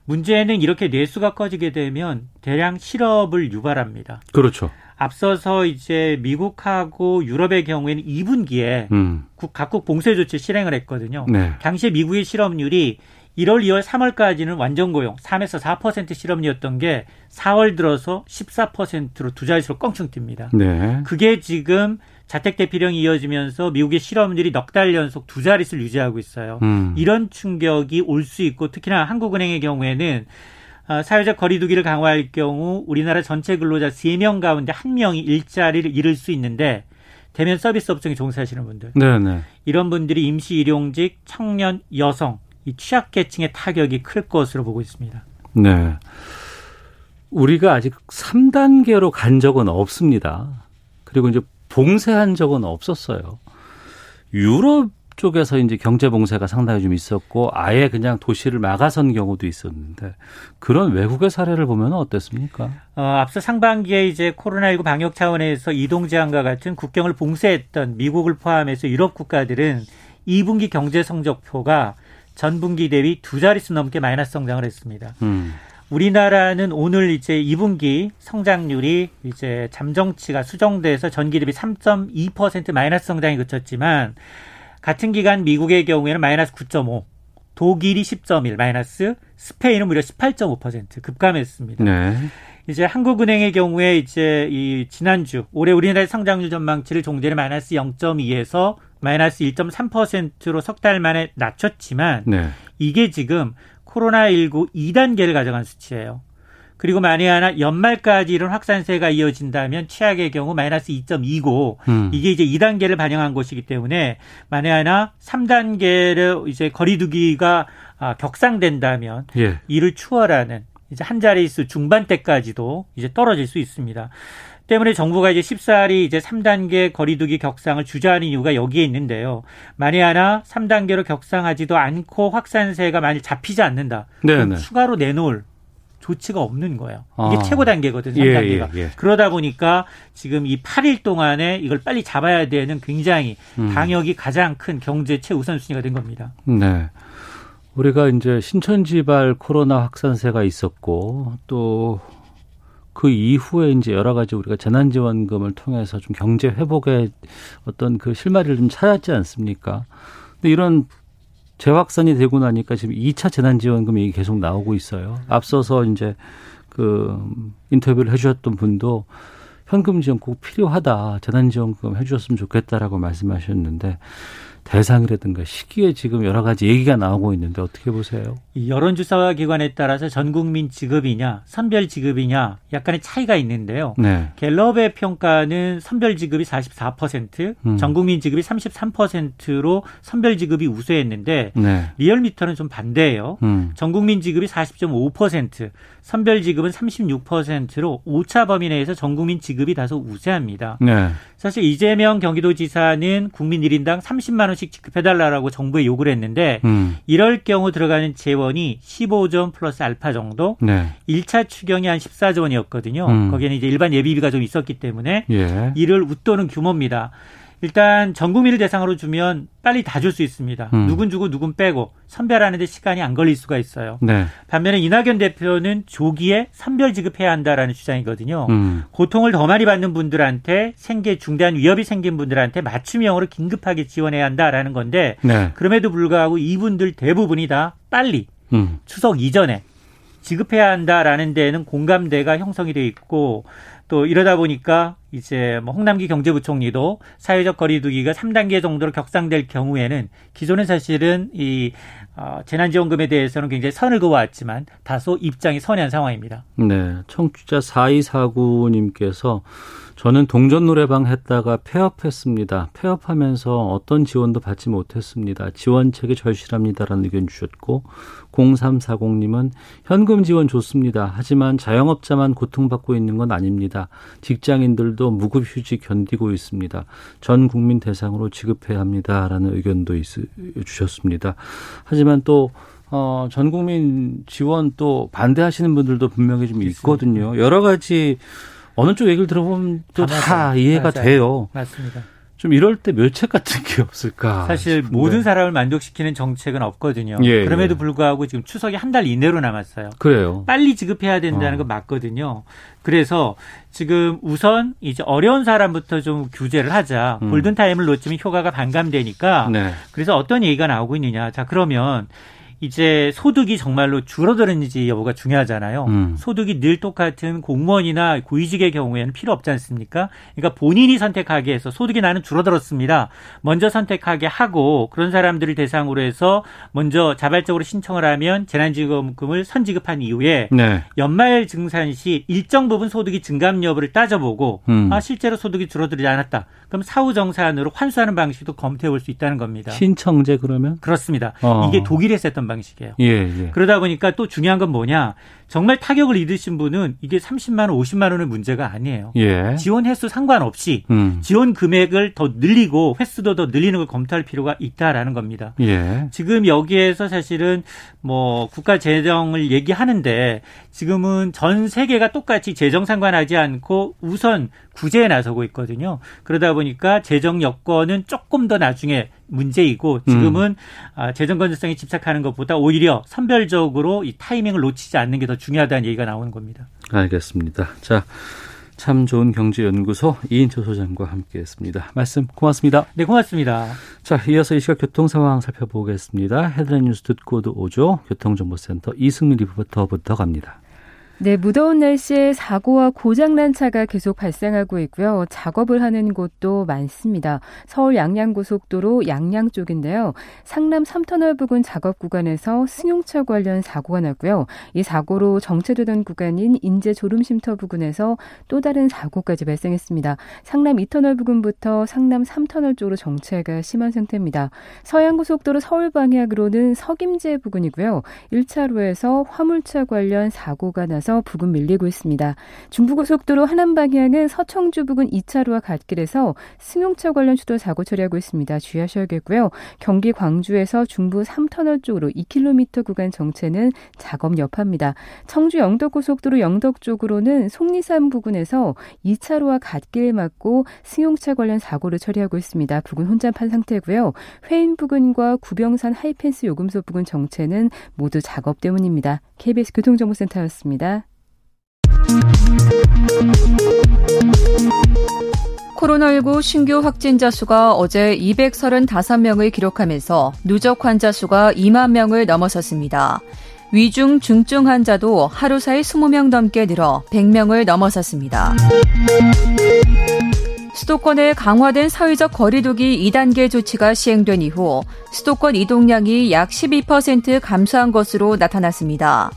[0.05, 4.21] 문제는 이렇게 내수가 꺼지게 되면 대량 실업을 유발합니다.
[4.33, 4.71] 그렇죠.
[4.97, 9.25] 앞서서 이제 미국하고 유럽의 경우에는 2분기에 음.
[9.53, 11.25] 각국 봉쇄 조치 실행을 했거든요.
[11.29, 11.53] 네.
[11.61, 12.99] 당시에 미국의 실업률이
[13.39, 20.09] 1월, 2월, 3월까지는 완전 고용 3에서 4% 실업률이었던 게 4월 들어서 14%로 두 자릿수로 껑충
[20.11, 20.55] 뜁니다.
[20.55, 21.01] 네.
[21.05, 21.99] 그게 지금
[22.31, 26.61] 자택 대피령이 이어지면서 미국의 실업률이 넉 달 연속 두 자릿수를 유지하고 있어요.
[26.63, 26.95] 음.
[26.97, 30.27] 이런 충격이 올 수 있고 특히나 한국은행의 경우에는
[30.87, 36.85] 아, 사회적 거리두기를 강화할 경우 우리나라 전체 근로자 3명 가운데 1명이 일자리를 잃을 수 있는데
[37.33, 39.41] 대면 서비스 업종에 종사하시는 분들 네, 네.
[39.65, 45.25] 이런 분들이 임시 일용직, 청년, 여성 이 취약계층의 타격이 클 것으로 보고 있습니다.
[45.55, 45.97] 네.
[47.31, 50.63] 우리가 아직 3단계로 간 적은 없습니다.
[51.03, 51.41] 그리고 이제
[51.71, 53.39] 봉쇄한 적은 없었어요.
[54.35, 60.15] 유럽 쪽에서 이제 경제 봉쇄가 상당히 좀 있었고 아예 그냥 도시를 막아선 경우도 있었는데
[60.59, 62.71] 그런 외국의 사례를 보면 어땠습니까?
[62.97, 69.13] 어, 앞서 상반기에 이제 코로나19 방역 차원에서 이동 제한과 같은 국경을 봉쇄했던 미국을 포함해서 유럽
[69.13, 69.83] 국가들은
[70.27, 71.97] 2분기 경제 성적표가
[72.35, 75.15] 전분기 대비 두 자릿수 넘게 마이너스 성장을 했습니다.
[75.21, 75.53] 음.
[75.91, 84.15] 우리나라는 오늘 이제 2분기 성장률이 이제 잠정치가 수정돼서 전기 대비 3.2% 마이너스 성장이 그쳤지만
[84.81, 87.05] 같은 기간 미국의 경우에는 마이너스 9.5,
[87.55, 91.85] 독일이 10.1 마이너스, 스페인은 무려 18.5% 급감했습니다.
[91.85, 92.17] 네.
[92.69, 100.61] 이제 한국은행의 경우에 이제 이 지난주 올해 우리나라의 성장률 전망치를 종전에 마이너스 0.2에서 마이너스 1.3%로
[100.61, 102.49] 석 달 만에 낮췄지만 네.
[102.79, 103.55] 이게 지금
[103.93, 106.23] 코로나19 2단계를 가져간 수치예요.
[106.81, 112.11] 그리고 만에 하나 연말까지 이런 확산세가 이어진다면 최악의 경우 마이너스 2.2고 음.
[112.11, 114.17] 이게 이제 2단계를 반영한 것이기 때문에
[114.49, 117.67] 만에 하나 3단계를 이제 거리두기가
[117.99, 119.61] 아, 격상된다면 예.
[119.69, 124.09] 이를 추월하는 이제 한 자릿수 중반대까지도 이제 떨어질 수 있습니다.
[124.71, 129.43] 때문에 정부가 이제 14일이 이제 3단계 거리두기 격상을 주저하는 이유가 여기에 있는데요.
[129.75, 134.07] 만에 하나 3단계로 격상하지도 않고 확산세가 만일 잡히지 않는다.
[134.21, 135.43] 그럼 추가로 내놓을
[135.99, 137.05] 조치가 없는 거예요.
[137.27, 137.43] 이게 아.
[137.43, 138.23] 최고 단계거든요.
[138.23, 138.69] 3단계가.
[138.75, 138.91] 예, 예, 예.
[138.95, 143.75] 그러다 보니까 지금 이 8일 동안에 이걸 빨리 잡아야 되는 굉장히 음.
[143.75, 146.33] 방역이 가장 큰 경제 최우선 순위가 된 겁니다.
[146.45, 146.89] 네.
[147.75, 152.01] 우리가 이제 신천지발 코로나 확산세가 있었고 또
[152.93, 157.13] 그 이후에 이제 여러 가지 우리가 재난지원금을 통해서 좀 경제 회복의
[157.65, 159.85] 어떤 그 실마리를 좀 찾았지 않습니까?
[160.35, 160.87] 근데 이런
[161.59, 165.21] 재확산이 되고 나니까 지금 2차 재난지원금 얘기 계속 나오고 있어요.
[165.29, 166.17] 앞서서 이제
[166.69, 167.19] 그
[167.71, 169.05] 인터뷰를 해주셨던 분도
[169.67, 171.19] 현금 지원 꼭 필요하다.
[171.21, 173.99] 재난지원금 해주셨으면 좋겠다라고 말씀하셨는데
[174.65, 178.37] 대상이라든가 시기에 지금 여러 가지 얘기가 나오고 있는데 어떻게 보세요?
[178.57, 183.95] 여론조사 기관에 따라서 전 국민 지급이냐 선별 지급이냐 약간의 차이가 있는데요.
[183.99, 184.29] 네.
[184.37, 187.77] 갤럽의 평가는 선별 지급이 44%, 음.
[187.77, 191.91] 전 국민 지급이 33%로 선별 지급이 우세했는데 네.
[191.99, 193.39] 리얼미터는 좀 반대예요.
[193.43, 193.73] 음.
[193.75, 195.71] 전 국민 지급이 40.5%,
[196.03, 200.79] 선별 지급은 36%로 오차 범위 내에서 전 국민 지급이 다소 우세합니다.
[200.81, 201.11] 네.
[201.37, 206.97] 사실 이재명 경기도지사는 국민 1인당 30만 원씩 지급해달라고 정부에 요구를 했는데 음.
[207.07, 210.57] 이럴 경우 들어가는 재원이 15조 원 플러스 알파 정도.
[210.61, 210.87] 네.
[211.09, 213.07] 1차 추경이 한 14조 원이었거든요.
[213.07, 213.31] 음.
[213.31, 215.73] 거기에는 이제 일반 예비비가 좀 있었기 때문에 예.
[215.75, 217.11] 이를 웃도는 규모입니다.
[217.63, 220.71] 일단 전 국민을 대상으로 주면 빨리 다 줄 수 있습니다.
[220.73, 220.87] 음.
[220.87, 223.99] 누군 주고 누군 빼고 선별하는데 시간이 안 걸릴 수가 있어요.
[224.01, 224.25] 네.
[224.49, 228.47] 반면에 이낙연 대표는 조기에 선별 지급해야 한다라는 주장이거든요.
[228.49, 228.85] 음.
[228.93, 235.17] 고통을 더 많이 받는 분들한테 생계 중대한 위협이 생긴 분들한테 맞춤형으로 긴급하게 지원해야 한다라는 건데
[235.23, 235.51] 네.
[235.55, 238.79] 그럼에도 불구하고 이분들 대부분이 다 빨리 음.
[238.87, 239.63] 추석 이전에
[240.23, 243.45] 지급해야 한다라는 데에는 공감대가 형성이 돼 있고
[243.91, 251.29] 또 이러다 보니까 이제 뭐 홍남기 경제부총리도 사회적 거리두기가 3단계 정도로 격상될 경우에는 기존에 사실은
[251.35, 251.73] 이
[252.17, 256.45] 어, 재난지원금에 대해서는 굉장히 선을 그어왔지만 다소 입장이 선회한 상황입니다.
[256.55, 256.99] 네.
[257.09, 259.43] 청취자 4249님께서
[260.01, 262.71] 저는 동전 노래방 했다가 폐업했습니다.
[262.73, 265.51] 폐업하면서 어떤 지원도 받지 못했습니다.
[265.51, 267.83] 지원책이 절실합니다라는 의견 주셨고
[268.33, 269.51] 0340님은
[269.85, 271.13] 현금 지원 좋습니다.
[271.15, 273.89] 하지만 자영업자만 고통받고 있는 건 아닙니다.
[274.23, 276.83] 직장인들도 무급휴직 견디고 있습니다.
[277.21, 280.07] 전 국민 대상으로 지급해야 합니다라는 의견도 있,
[280.65, 281.35] 주셨습니다.
[281.85, 282.53] 하지만 또
[282.91, 287.37] 어, 전 국민 지원 또 반대하시는 분들도 분명히 좀 있거든요.
[287.37, 288.17] 여러 가지
[288.81, 291.05] 어느 쪽 얘기를 들어보면 또 다 이해가 맞아요.
[291.05, 291.49] 돼요.
[291.53, 292.01] 맞습니다.
[292.37, 294.47] 좀 이럴 때 멸책 같은 게 없을까?
[294.47, 294.97] 사실 싶은데.
[294.97, 297.19] 모든 사람을 만족시키는 정책은 없거든요.
[297.23, 297.77] 예, 그럼에도 예.
[297.79, 299.91] 불구하고 지금 추석이 한 달 이내로 남았어요.
[299.99, 300.45] 그래요.
[300.47, 301.57] 빨리 지급해야 된다는 어.
[301.59, 302.45] 건 맞거든요.
[302.83, 303.37] 그래서
[303.71, 307.19] 지금 우선 이제 어려운 사람부터 좀 규제를 하자.
[307.21, 307.29] 음.
[307.31, 309.51] 골든 타임을 놓치면 효과가 반감되니까.
[309.53, 309.75] 네.
[309.93, 311.31] 그래서 어떤 얘기가 나오고 있느냐.
[311.31, 312.09] 자, 그러면
[312.61, 315.85] 이제 소득이 정말로 줄어드는지 여부가 중요하잖아요.
[315.87, 316.15] 음.
[316.19, 320.11] 소득이 늘 똑같은 공무원이나 고위직의 경우에는 필요 없지 않습니까?
[320.35, 323.09] 그러니까 본인이 선택하게 해서 소득이 나는 줄어들었습니다.
[323.41, 330.85] 먼저 선택하게 하고 그런 사람들을 대상으로 해서 먼저 자발적으로 신청을 하면 재난지원금을 선지급한 이후에 네.
[330.99, 334.93] 연말 증산 시 일정 부분 소득이 증감 여부를 따져보고 음.
[334.93, 336.47] 아 실제로 소득이 줄어들지 않았다.
[336.69, 339.71] 그럼 사후 정산으로 환수하는 방식도 검토해 볼 수 있다는 겁니다.
[339.71, 340.77] 신청제 그러면?
[340.81, 341.33] 그렇습니다.
[341.41, 341.67] 어.
[341.69, 342.95] 이게 독일에서 했던 방식이에요.
[343.01, 343.51] 예, 예.
[343.53, 345.15] 그러다 보니까 또 중요한 건 뭐냐?
[345.51, 349.13] 정말 타격을 입으신 분은 이게 30만 원, 50만 원의 문제가 아니에요.
[349.17, 349.57] 예.
[349.57, 351.19] 지원 횟수 상관없이 음.
[351.23, 355.55] 지원 금액을 더 늘리고 횟수도 더 늘리는 걸 검토할 필요가 있다라는 겁니다.
[355.61, 356.09] 예.
[356.11, 357.63] 지금 여기에서 사실은
[358.01, 365.99] 뭐 국가 재정을 얘기하는데 지금은 전 세계가 똑같이 재정 상관하지 않고 우선 구제에 나서고 있거든요.
[366.23, 370.57] 그러다 보니까 재정 여건은 조금 더 나중에 문제이고 지금은
[370.97, 371.13] 음.
[371.15, 376.05] 재정 건전성에 집착하는 것보다 것보다 오히려 선별적으로 이 타이밍을 놓치지 않는 게 더 중요하다는 얘기가
[376.05, 376.69] 나오는 겁니다.
[376.93, 377.71] 알겠습니다.
[377.81, 378.05] 자,
[378.77, 381.91] 참 좋은 경제연구소 이인철 소장과 함께했습니다.
[381.95, 382.87] 말씀 고맙습니다.
[382.95, 383.67] 네, 고맙습니다.
[384.03, 386.49] 자, 이어서 이 시각 교통 상황 살펴보겠습니다.
[386.49, 388.01] 헤드라인 뉴스 듣고도 오죠.
[388.09, 390.61] 교통정보센터 이승민 리포터부터 갑니다.
[391.23, 395.27] 네, 무더운 날씨에 사고와 고장난 차가 계속 발생하고 있고요.
[395.29, 397.41] 작업을 하는 곳도 많습니다.
[397.67, 400.15] 서울 양양고속도로 양양 쪽인데요.
[400.45, 404.47] 상남 3터널 부근 작업 구간에서 승용차 관련 사고가 났고요.
[404.73, 408.17] 이 사고로 정체되던 구간인 인제 졸음쉼터 부근에서
[408.49, 410.17] 또 다른 사고까지 발생했습니다.
[410.43, 414.49] 상남 2터널 부근부터 상남 3터널 쪽으로 정체가 심한 상태입니다.
[414.85, 418.01] 서양고속도로 서울 방향으로는 석임제 부근이고요.
[418.33, 422.37] 1차로에서 화물차 관련 사고가 나서 부근에서 부근 밀리고 있습니다.
[422.71, 428.59] 중부고속도로 하남 방향은 서청주 부근 2차로와 갓길에서 승용차 관련 추돌 사고 처리하고 있습니다.
[428.61, 429.51] 주의하셔야겠고요.
[429.81, 434.95] 경기 광주에서 중부 3터널 쪽으로 2km 구간 정체는 작업 여파입니다.
[435.27, 442.81] 청주 영덕고속도로 영덕 쪽으로는 속리산 부근에서 2차로와 갓길 맞고 승용차 관련 사고를 처리하고 있습니다.
[442.83, 444.13] 부근 혼잡한 상태고요.
[444.51, 449.21] 회인 부근과 구병산 하이펜스 요금소 부근 정체는 모두 작업 때문입니다.
[449.39, 451.00] KBS 교통정보센터였습니다.
[455.77, 463.21] 코로나19 신규 확진자 수가 어제 235명을 기록하면서 누적 환자 수가 2만 명을 넘어섰습니다.
[463.73, 468.55] 위중 중증 환자도 하루 사이 20명 넘게 늘어 100명을 넘어섰습니다.
[470.75, 474.83] 수도권에 강화된 사회적 거리두기 2단계 조치가 시행된 이후
[475.13, 479.31] 수도권 이동량이 약 12% 감소한 것으로 나타났습니다.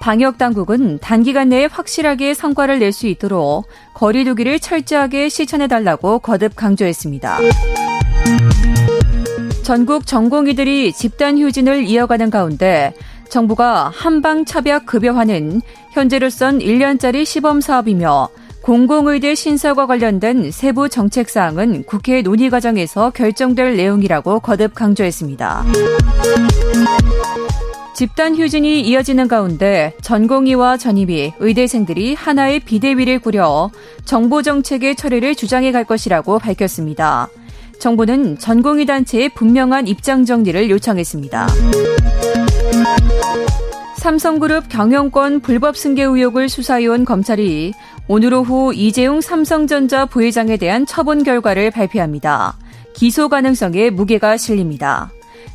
[0.00, 7.38] 방역 당국은 단기간 내에 확실하게 성과를 낼 수 있도록 거리두기를 철저하게 실천해 달라고 거듭 강조했습니다.
[9.62, 12.92] 전국 전공의들이 집단 휴진을 이어가는 가운데
[13.28, 15.60] 정부가 한방차벽 급여화는
[15.92, 18.28] 현재로선 1년짜리 시범 사업이며
[18.62, 25.64] 공공의대 신설과 관련된 세부 정책 사항은 국회 논의 과정에서 결정될 내용이라고 거듭 강조했습니다.
[28.00, 33.70] 집단 휴진이 이어지는 가운데 전공의와 전임의, 의대생들이 하나의 비대위를 꾸려
[34.06, 37.28] 정보 정책의 처리를 주장해 갈 것이라고 밝혔습니다.
[37.78, 41.48] 정부는 전공의 단체의 분명한 입장 정리를 요청했습니다.
[43.98, 47.74] 삼성그룹 경영권 불법 승계 의혹을 수사해온 검찰이
[48.08, 52.56] 오늘 오후 이재용 삼성전자 부회장에 대한 처분 결과를 발표합니다.
[52.94, 55.10] 기소 가능성에 무게가 실립니다.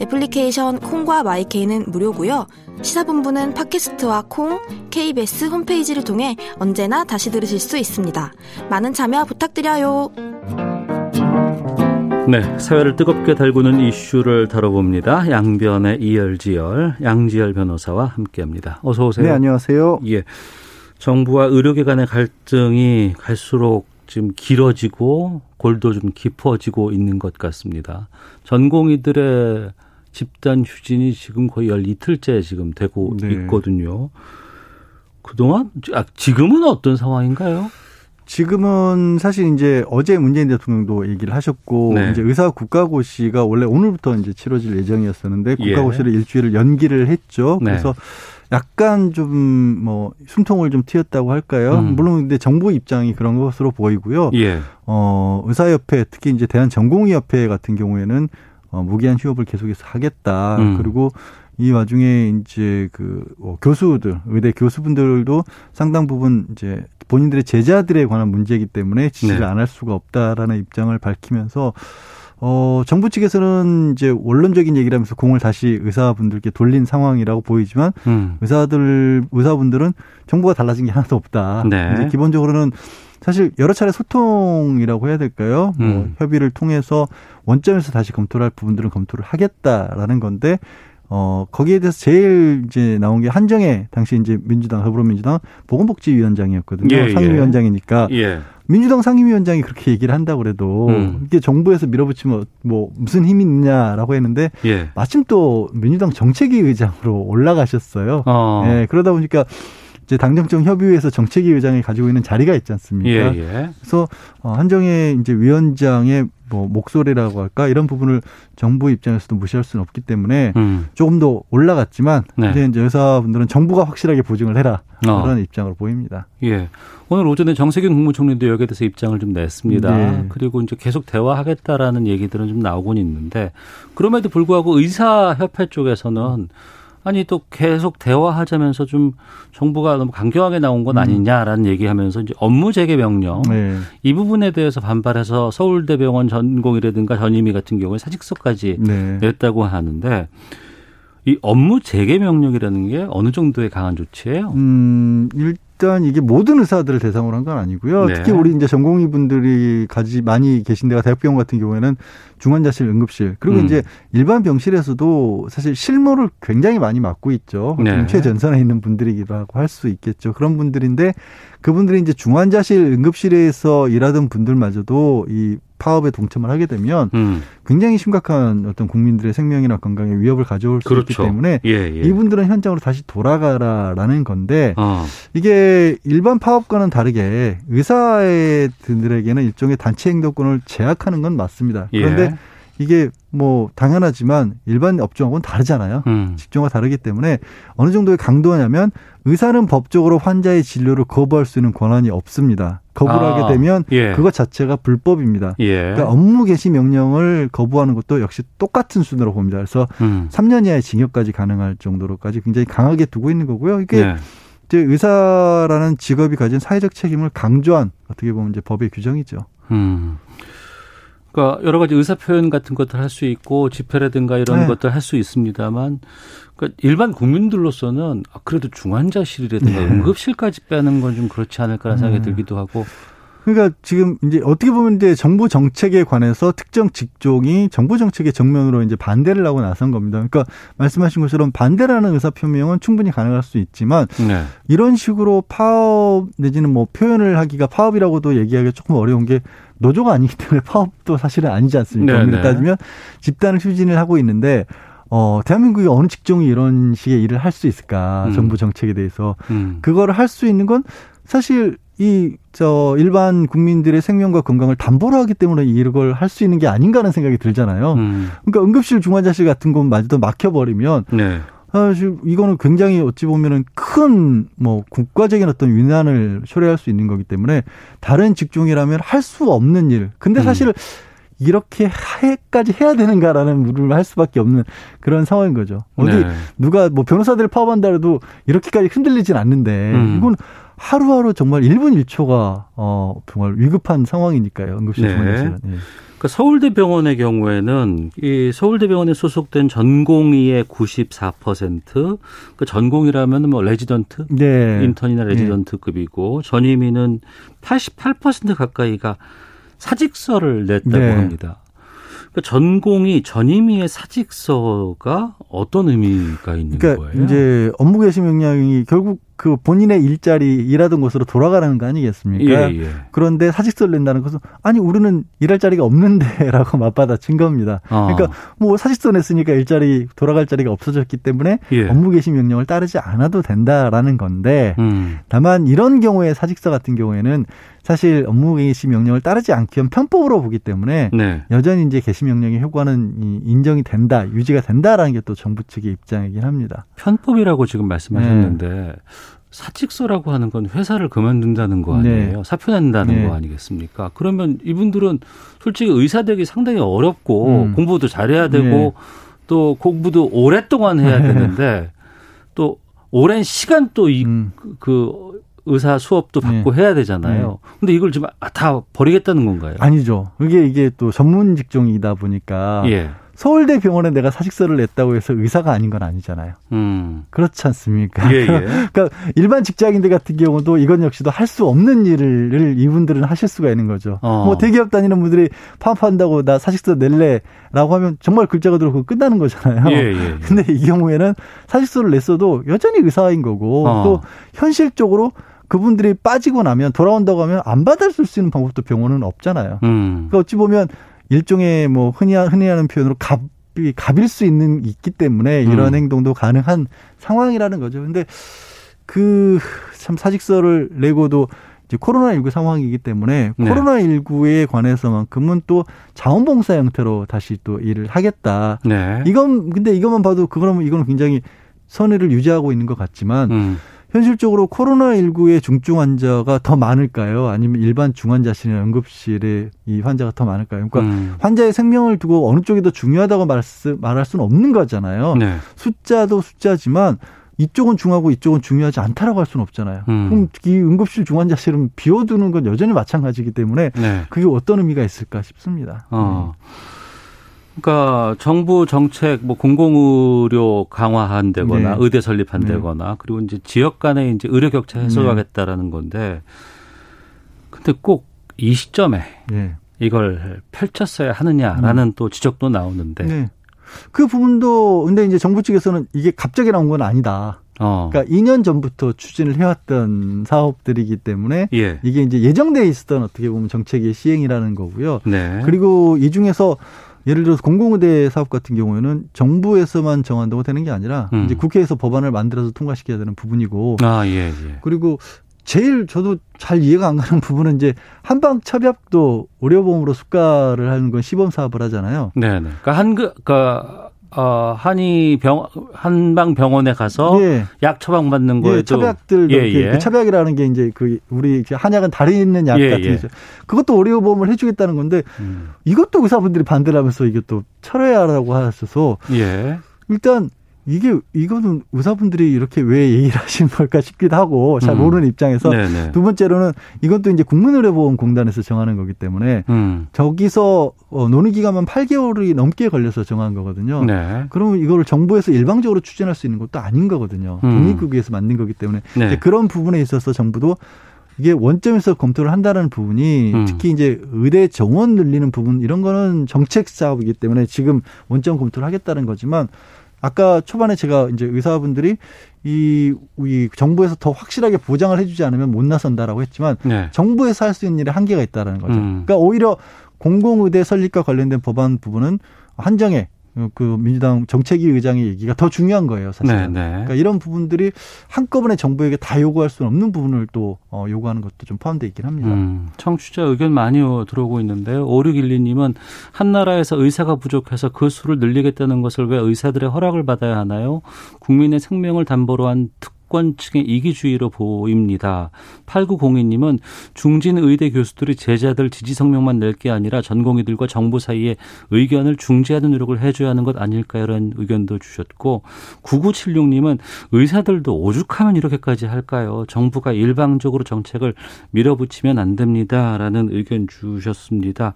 [0.00, 2.46] 애플리케이션 콩과 마이케이는 무료고요.
[2.82, 8.32] 시사본부는 팟캐스트와 콩, KBS 홈페이지를 통해 언제나 다시 들으실 수 있습니다.
[8.70, 10.10] 많은 참여 부탁드려요.
[12.28, 15.30] 네, 사회를 뜨겁게 달구는 이슈를 다뤄봅니다.
[15.30, 18.80] 양변의 이열지열, 양지열 변호사와 함께합니다.
[18.82, 19.26] 어서 오세요.
[19.26, 20.00] 네, 안녕하세요.
[20.08, 20.24] 예,
[20.98, 28.08] 정부와 의료계 간의 갈등이 갈수록 지금 길어지고 골도 좀 깊어지고 있는 것 같습니다.
[28.44, 29.70] 전공의들의
[30.16, 33.32] 집단 휴진이 지금 거의 열 이틀째 지금 되고 네.
[33.32, 34.08] 있거든요.
[35.20, 37.70] 그동안 아, 지금은 어떤 상황인가요?
[38.24, 42.12] 지금은 사실 이제 어제 문재인 대통령도 얘기를 하셨고 네.
[42.12, 45.74] 이제 의사 국가고시가 원래 오늘부터 이제 치러질 예정이었었는데 예.
[45.74, 46.16] 국가고시를 예.
[46.16, 47.58] 일주일을 연기를 했죠.
[47.60, 47.72] 네.
[47.72, 47.94] 그래서
[48.52, 51.74] 약간 좀 뭐 숨통을 좀 튀었다고 할까요?
[51.74, 51.94] 음.
[51.94, 54.30] 물론 근데 정부 입장이 그런 것으로 보이고요.
[54.32, 54.60] 예.
[54.86, 58.30] 어 의사협회 특히 이제 대한전공의협회 같은 경우에는
[58.70, 60.56] 어, 무기한 휴업을 계속해서 하겠다.
[60.56, 60.76] 음.
[60.78, 61.10] 그리고
[61.58, 68.66] 이 와중에 이제 그 어, 교수들, 의대 교수분들도 상당 부분 이제 본인들의 제자들에 관한 문제이기
[68.66, 69.46] 때문에 지지를 네.
[69.46, 71.72] 안할 수가 없다라는 입장을 밝히면서
[72.38, 78.36] 어, 정부 측에서는 이제 원론적인 얘기를 하면서 공을 다시 의사분들께 돌린 상황이라고 보이지만 음.
[78.42, 79.94] 의사들 의사분들은
[80.26, 81.64] 정부가 달라진 게 하나도 없다.
[81.70, 81.94] 네.
[81.94, 82.72] 이제 기본적으로는
[83.20, 85.74] 사실 여러 차례 소통이라고 해야 될까요?
[85.78, 85.94] 뭐 음.
[85.94, 87.08] 뭐 협의를 통해서
[87.44, 90.58] 원점에서 다시 검토를 할 부분들은 검토를 하겠다라는 건데
[91.08, 96.94] 어, 거기에 대해서 제일 이제 나온 게 한정혜 당시 이제 민주당 더불어민주당 보건복지위원장이었거든요.
[96.94, 97.12] 예, 예.
[97.12, 98.08] 상임위원장이니까.
[98.12, 98.40] 예.
[98.68, 101.22] 민주당 상임위원장이 그렇게 얘기를 한다고 그래도 음.
[101.24, 104.88] 이게 정부에서 밀어붙이면 뭐 무슨 힘이 있냐라고 했는데 예.
[104.96, 108.24] 마침 또 민주당 정책위 의장으로 올라가셨어요.
[108.26, 108.64] 어.
[108.66, 109.44] 예, 그러다 보니까
[110.06, 113.34] 이제 당정청 협의회에서 정책위 의장이 가지고 있는 자리가 있지 않습니까?
[113.34, 113.70] 예, 예.
[113.80, 114.08] 그래서
[114.40, 118.22] 어, 한정혜 이제 위원장의 뭐 목소리라고 할까 이런 부분을
[118.54, 120.86] 정부 입장에서도 무시할 수는 없기 때문에 음.
[120.94, 122.50] 조금 더 올라갔지만 네.
[122.50, 125.22] 이제, 이제 의사분들은 정부가 확실하게 보증을 해라 어.
[125.22, 126.28] 그런 입장으로 보입니다.
[126.44, 126.68] 예.
[127.08, 129.96] 오늘 오전에 정세균 국무총리도 여기에 대해서 입장을 좀 냈습니다.
[129.96, 130.26] 네.
[130.28, 133.50] 그리고 이제 계속 대화하겠다라는 얘기들은 좀 나오곤 있는데
[133.94, 136.48] 그럼에도 불구하고 의사협회 쪽에서는
[137.06, 139.12] 아니 또 계속 대화하자면서 좀
[139.52, 141.02] 정부가 너무 강경하게 나온 건 음.
[141.02, 141.70] 아니냐라는 음.
[141.70, 143.78] 얘기하면서 이제 업무 재개 명령 네.
[144.02, 149.18] 이 부분에 대해서 반발해서 서울대병원 전공이라든가 전임의 같은 경우에 사직서까지 네.
[149.20, 150.26] 냈다고 하는데
[151.26, 154.52] 이 업무 재개 명령이라는 게 어느 정도의 강한 조치예요?
[154.56, 158.06] 음, 일 단 이게 모든 의사들을 대상으로 한 건 아니고요.
[158.06, 158.14] 네.
[158.14, 161.96] 특히 우리 이제 전공의 분들이 가지 많이 계신 데가 대학병원 같은 경우에는
[162.38, 163.64] 중환자실, 응급실 그리고 음.
[163.66, 167.76] 이제 일반 병실에서도 사실 실무를 굉장히 많이 맡고 있죠.
[167.78, 168.06] 네.
[168.06, 170.32] 최전선에 있는 분들이기도 하고 할 수 있겠죠.
[170.32, 171.12] 그런 분들인데
[171.60, 177.42] 그분들이 이제 중환자실, 응급실에서 일하던 분들마저도 이 파업에 동참을 하게 되면 음.
[177.66, 181.12] 굉장히 심각한 어떤 국민들의 생명이나 건강에 위협을 가져올 수 그렇죠.
[181.12, 182.00] 있기 때문에 예, 예.
[182.00, 185.04] 이분들은 현장으로 다시 돌아가라라는 건데 어.
[185.34, 191.88] 이게 일반 파업과는 다르게 의사들에게는 일종의 단체 행동권을 제약하는 건 맞습니다.
[191.92, 192.00] 예.
[192.00, 192.36] 그런데 예.
[192.78, 196.02] 이게 뭐 당연하지만 일반 업종하고는 다르잖아요.
[196.06, 196.34] 음.
[196.36, 197.38] 직종과 다르기 때문에
[197.74, 198.90] 어느 정도의 강도냐면
[199.24, 202.82] 의사는 법적으로 환자의 진료를 거부할 수 있는 권한이 없습니다.
[202.94, 204.12] 거부를 아, 하게 되면 예.
[204.12, 205.56] 그것 자체가 불법입니다.
[205.58, 205.80] 예.
[205.82, 209.58] 그러니까 업무 개시 명령을 거부하는 것도 역시 똑같은 수준으로 봅니다.
[209.58, 210.28] 그래서 음.
[210.30, 213.80] 3년 이하의 징역까지 가능할 정도로까지 굉장히 강하게 두고 있는 거고요.
[213.80, 214.16] 이게 예.
[214.66, 219.38] 이제 의사라는 직업이 가진 사회적 책임을 강조한 어떻게 보면 이제 법의 규정이죠.
[219.70, 220.18] 음.
[221.36, 224.66] 그러니까 여러 가지 의사 표현 같은 것들 할 수 있고 집회라든가 이런 네.
[224.66, 226.00] 것들 할 수 있습니다만
[226.56, 229.86] 그러니까 일반 국민들로서는 아, 그래도 중환자실이라든가 네.
[229.86, 232.22] 응급실까지 빼는 건 좀 그렇지 않을까라는 생각이 음.
[232.22, 232.84] 들기도 하고
[233.46, 238.96] 그러니까 지금 이제 어떻게 보면 이제 정부 정책에 관해서 특정 직종이 정부 정책의 정면으로 이제
[238.96, 240.18] 반대를 하고 나선 겁니다.
[240.18, 240.44] 그러니까
[240.78, 244.42] 말씀하신 것처럼 반대라는 의사 표명은 충분히 가능할 수 있지만 네.
[244.66, 249.42] 이런 식으로 파업 내지는 뭐 표현을 하기가 파업이라고도 얘기하기가 조금 어려운 게
[249.78, 252.24] 노조가 아니기 때문에 파업도 사실은 아니지 않습니까?
[252.24, 252.42] 네, 네.
[252.42, 252.76] 따지면
[253.20, 254.66] 집단을 추진을 하고 있는데
[255.08, 258.24] 어, 대한민국의 어느 직종이 이런 식의 일을 할 수 있을까?
[258.26, 258.32] 음.
[258.32, 259.36] 정부 정책에 대해서.
[259.52, 259.78] 음.
[259.82, 260.82] 그거를 할 수 있는 건
[261.24, 266.66] 사실 이, 저, 일반 국민들의 생명과 건강을 담보로 하기 때문에 이걸 할 수 있는 게
[266.66, 267.92] 아닌가 하는 생각이 들잖아요.
[267.94, 268.28] 음.
[268.44, 271.04] 그러니까 응급실 중환자실 같은 곳마저도 막혀버리면.
[271.12, 271.40] 네.
[271.72, 277.62] 사실 이거는 굉장히 어찌 보면은 큰 뭐 국가적인 어떤 위난을 초래할 수 있는 거기 때문에
[278.00, 280.10] 다른 직종이라면 할 수 없는 일.
[280.18, 280.44] 근데 음.
[280.44, 280.72] 사실 음.
[281.38, 281.90] 이렇게
[282.22, 284.64] 해까지 해야 되는가라는 물음을 할 수밖에 없는
[285.00, 285.80] 그런 상황인 거죠.
[285.96, 286.24] 어디 네.
[286.56, 290.14] 누가 뭐 변호사들 파업한다 해도 이렇게까지 흔들리진 않는데 음.
[290.16, 290.36] 이건
[290.76, 294.76] 하루하루 정말 1분 1초가 어 정말 위급한 상황이니까요.
[294.78, 295.58] 응급실 중환자실은.
[295.62, 295.70] 네.
[295.70, 295.76] 네.
[296.18, 302.18] 그 서울대병원의 경우에는 이 서울대병원에 소속된 전공의의 94%,
[302.56, 304.80] 그 전공이라면 뭐 레지던트, 네.
[304.82, 305.30] 인턴이나 네.
[305.30, 307.20] 레지던트급이고 전임의는
[307.60, 309.16] 88% 가까이가
[309.78, 311.10] 사직서를 냈다고 네.
[311.12, 311.58] 합니다.
[312.32, 317.24] 그 전공이 전임의의 사직서가 어떤 의미가 있는 그러니까 거예요?
[317.24, 322.72] 이제 업무 개시 명령이 결국 그 본인의 일자리 일하던 곳으로 돌아가라는 거 아니겠습니까?
[322.72, 322.88] 예, 예.
[323.10, 327.80] 그런데 사직서를 낸다는 것은 아니 우리는 일할 자리가 없는데라고 맞받아친 겁니다.
[327.90, 328.08] 어.
[328.10, 331.88] 그러니까 뭐 사직서 냈으니까 일자리 돌아갈 자리가 없어졌기 때문에 예.
[331.88, 335.18] 업무 개시 명령을 따르지 않아도 된다라는 건데 음.
[335.28, 337.44] 다만 이런 경우에 사직서 같은 경우에는
[337.86, 341.44] 사실 업무 개시 명령을 따르지 않기엔 편법으로 보기 때문에 네.
[341.52, 346.86] 여전히 이제 개시 명령의 효과는 인정이 된다, 유지가 된다라는 게 또 정부 측의 입장이긴 합니다.
[346.96, 348.92] 편법이라고 지금 말씀하셨는데 네.
[349.50, 352.36] 사직서라고 하는 건 회사를 그만둔다는 거 아니에요?
[352.38, 352.42] 네.
[352.44, 353.28] 사표 낸다는 네.
[353.28, 354.10] 거 아니겠습니까?
[354.14, 355.20] 그러면 이분들은
[355.60, 357.74] 솔직히 의사 되기 상당히 어렵고 음.
[357.74, 358.92] 공부도 잘해야 되고 네.
[359.46, 361.32] 또 공부도 오랫동안 해야 네.
[361.32, 361.92] 되는데
[362.56, 362.78] 또
[363.12, 364.52] 오랜 시간 또이 음.
[365.66, 366.80] 그 의사 수업도 받고 네.
[366.82, 367.48] 해야 되잖아요.
[367.62, 367.70] 네.
[367.80, 369.74] 근데 이걸 지금 다 버리겠다는 건가요?
[369.80, 370.30] 아니죠.
[370.40, 373.10] 이게 이게 또 전문 직종이다 보니까 예.
[373.34, 376.54] 서울대 병원에 내가 사직서를 냈다고 해서 의사가 아닌 건 아니잖아요.
[376.72, 377.24] 음.
[377.28, 378.32] 그렇지 않습니까?
[378.32, 378.46] 예, 예.
[378.94, 383.86] 그러니까 일반 직장인들 같은 경우도 이건 역시도 할 수 없는 일을 이분들은 하실 수가 있는
[383.88, 384.18] 거죠.
[384.22, 384.44] 어.
[384.46, 385.50] 뭐 대기업 다니는 분들이
[385.80, 389.84] 파업한다고 나 사직서 낼래라고 하면 정말 글자가 들어고 끝나는 거잖아요.
[389.90, 391.34] 예, 예, 예, 근데 이 경우에는
[391.66, 394.02] 사직서를 냈어도 여전히 의사인 거고 어.
[394.02, 394.20] 또
[394.54, 395.32] 현실적으로
[395.68, 399.80] 그분들이 빠지고 나면 돌아온다고 하면 안 받을 수 있는 방법도 병원은 없잖아요.
[399.82, 400.14] 음.
[400.14, 400.88] 그러니까 어찌 보면
[401.28, 403.40] 일종의 뭐 흔히 흔히 하는 표현으로 갑
[403.94, 405.94] 갑일 수 있는 있기 때문에 이런 음.
[405.94, 406.86] 행동도 가능한
[407.18, 408.00] 상황이라는 거죠.
[408.00, 408.24] 근데
[409.04, 409.58] 그
[410.06, 411.48] 참 사직서를 내고도
[411.86, 413.70] 이제 코로나19 상황이기 때문에 네.
[413.70, 418.78] 코로나19에 관해서만큼은 또 자원봉사 형태로 다시 또 일을 하겠다.
[418.84, 419.22] 네.
[419.26, 421.42] 이건 근데 이것만 봐도 그거는 이거는 굉장히
[421.88, 423.78] 선의를 유지하고 있는 것 같지만 음.
[424.16, 427.48] 현실적으로 코로나19의 중증 환자가 더 많을까요?
[427.48, 430.88] 아니면 일반 중환자실이나 응급실에 이 환자가 더 많을까요?
[430.88, 431.34] 그러니까 음.
[431.38, 435.34] 환자의 생명을 두고 어느 쪽이 더 중요하다고 말할 수는 없는 거잖아요.
[435.34, 435.56] 네.
[435.76, 437.18] 숫자도 숫자지만
[437.58, 440.04] 이쪽은 중하고 이쪽은 중요하지 않다라고 할 수는 없잖아요.
[440.08, 440.28] 음.
[440.28, 444.24] 그럼 이 응급실 중환자실은 비워두는 건 여전히 마찬가지이기 때문에 네.
[444.30, 446.06] 그게 어떤 의미가 있을까 싶습니다.
[446.10, 446.54] 어.
[446.54, 446.95] 네.
[447.80, 451.96] 그러니까 정부 정책 뭐 공공의료 강화한다거나 네.
[451.98, 453.14] 의대 설립한다거나 네.
[453.18, 456.42] 그리고 이제 지역 간의 이제 의료 격차 해소하겠다라는 건데
[457.70, 459.76] 근데 꼭 이 시점에 네.
[459.98, 462.12] 이걸 펼쳤어야 하느냐라는 음.
[462.16, 463.50] 또 지적도 나오는데 네.
[464.12, 467.62] 그 부분도 근데 이제 정부 측에서는 이게 갑자기 나온 건 아니다.
[467.78, 468.08] 어.
[468.10, 472.00] 그러니까 2년 전부터 추진을 해왔던 사업들이기 때문에 예.
[472.02, 475.20] 이게 이제 예정돼 있었던 어떻게 보면 정책의 시행이라는 거고요.
[475.24, 475.60] 네.
[475.64, 476.78] 그리고 이 중에서
[477.26, 481.44] 예를 들어서 공공의대 사업 같은 경우에는 정부에서만 정한다고 되는 게 아니라 음.
[481.44, 483.96] 이제 국회에서 법안을 만들어서 통과시켜야 되는 부분이고.
[484.02, 484.78] 아, 예, 예.
[484.82, 485.18] 그리고
[485.64, 491.50] 제일 저도 잘 이해가 안 가는 부분은 이제 한방 첩약도 의료보험으로 수가를 하는 건 시범
[491.50, 492.30] 사업을 하잖아요.
[492.36, 492.68] 네, 네.
[492.82, 497.64] 그러니까 한 그 그러니까 어, 한의 병, 한방 병원에 가서 예.
[497.82, 499.90] 약 처방 받는 거에도 예, 처약들 예, 예.
[499.92, 503.28] 그 처약이라는 게 이제 그 우리 한약은 다리 있는 약 예, 같은 게죠
[503.66, 505.70] 그것도 의료 보험을 해주겠다는 건데 음.
[505.86, 509.78] 이것도 의사분들이 반대를 하면서 이게 또 철회하라고 하셔서 예.
[510.08, 510.50] 일단
[510.86, 514.98] 이게 이거는 의사분들이 이렇게 왜 얘기를 하신 걸까 싶기도 하고 잘 음.
[514.98, 515.28] 모르는 음.
[515.28, 516.12] 입장에서 네네.
[516.12, 516.72] 두 번째로는
[517.02, 520.06] 이것도 이제 국민의료보험공단에서 정하는 거기 때문에 음.
[520.12, 524.04] 저기서 어, 논의 기간만 8개월이 넘게 걸려서 정한 거거든요.
[524.04, 524.44] 네.
[524.50, 527.60] 그러면 이걸 정부에서 일방적으로 추진할 수 있는 것도 아닌 거거든요.
[527.64, 527.70] 음.
[527.70, 529.38] 독립국에서 만든 거기 때문에 네.
[529.38, 530.76] 그런 부분에 있어서 정부도
[531.38, 533.64] 이게 원점에서 검토를 한다는 부분이 음.
[533.66, 539.26] 특히 이제 의대 정원 늘리는 부분 이런 거는 정책 사업이기 때문에 지금 원점 검토를 하겠다는
[539.26, 539.68] 거지만
[540.20, 542.16] 아까 초반에 제가 이제 의사분들이
[542.64, 547.08] 이, 이 정부에서 더 확실하게 보장을 해주지 않으면 못 나선다라고 했지만 네.
[547.12, 548.94] 정부에서 할 수 있는 일에 한계가 있다라는 거죠.
[548.94, 549.24] 음.
[549.24, 549.76] 그러니까 오히려
[550.18, 552.38] 공공의대 설립과 관련된 법안 부분은
[552.76, 553.28] 한정에
[553.74, 556.72] 그 민주당 정책위 의장의 얘기가 더 중요한 거예요, 사실은.
[556.72, 556.90] 네, 네.
[556.90, 557.90] 그러니까 이런 부분들이
[558.28, 562.48] 한꺼번에 정부에게 다 요구할 수는 없는 부분을 또 어, 요구하는 것도 좀 포함되어 있긴 합니다.
[562.48, 565.06] 음, 청취자 의견 많이 들어오고 있는데요.
[565.06, 565.94] 5612님은
[566.32, 571.00] 한나라에서 의사가 부족해서 그 수를 늘리겠다는 것을 왜 의사들의 허락을 받아야 하나요?
[571.40, 573.15] 국민의 생명을 담보로 한 특.
[573.26, 575.50] 정권층의 이기주의로 보입니다.
[575.86, 576.78] 8902님은
[577.14, 581.56] 중진 의대 교수들이 제자들 지지 성명만 낼 게 아니라 전공의들과 정부 사이에
[581.90, 584.24] 의견을 중재하는 노력을 해줘야 하는 것 아닐까요?
[584.24, 585.62] 라는 의견도 주셨고
[586.02, 586.98] 9976님은
[587.32, 589.64] 의사들도 오죽하면 이렇게까지 할까요?
[589.68, 591.34] 정부가 일방적으로 정책을
[591.72, 593.18] 밀어붙이면 안 됩니다.
[593.18, 594.94] 라는 의견 주셨습니다.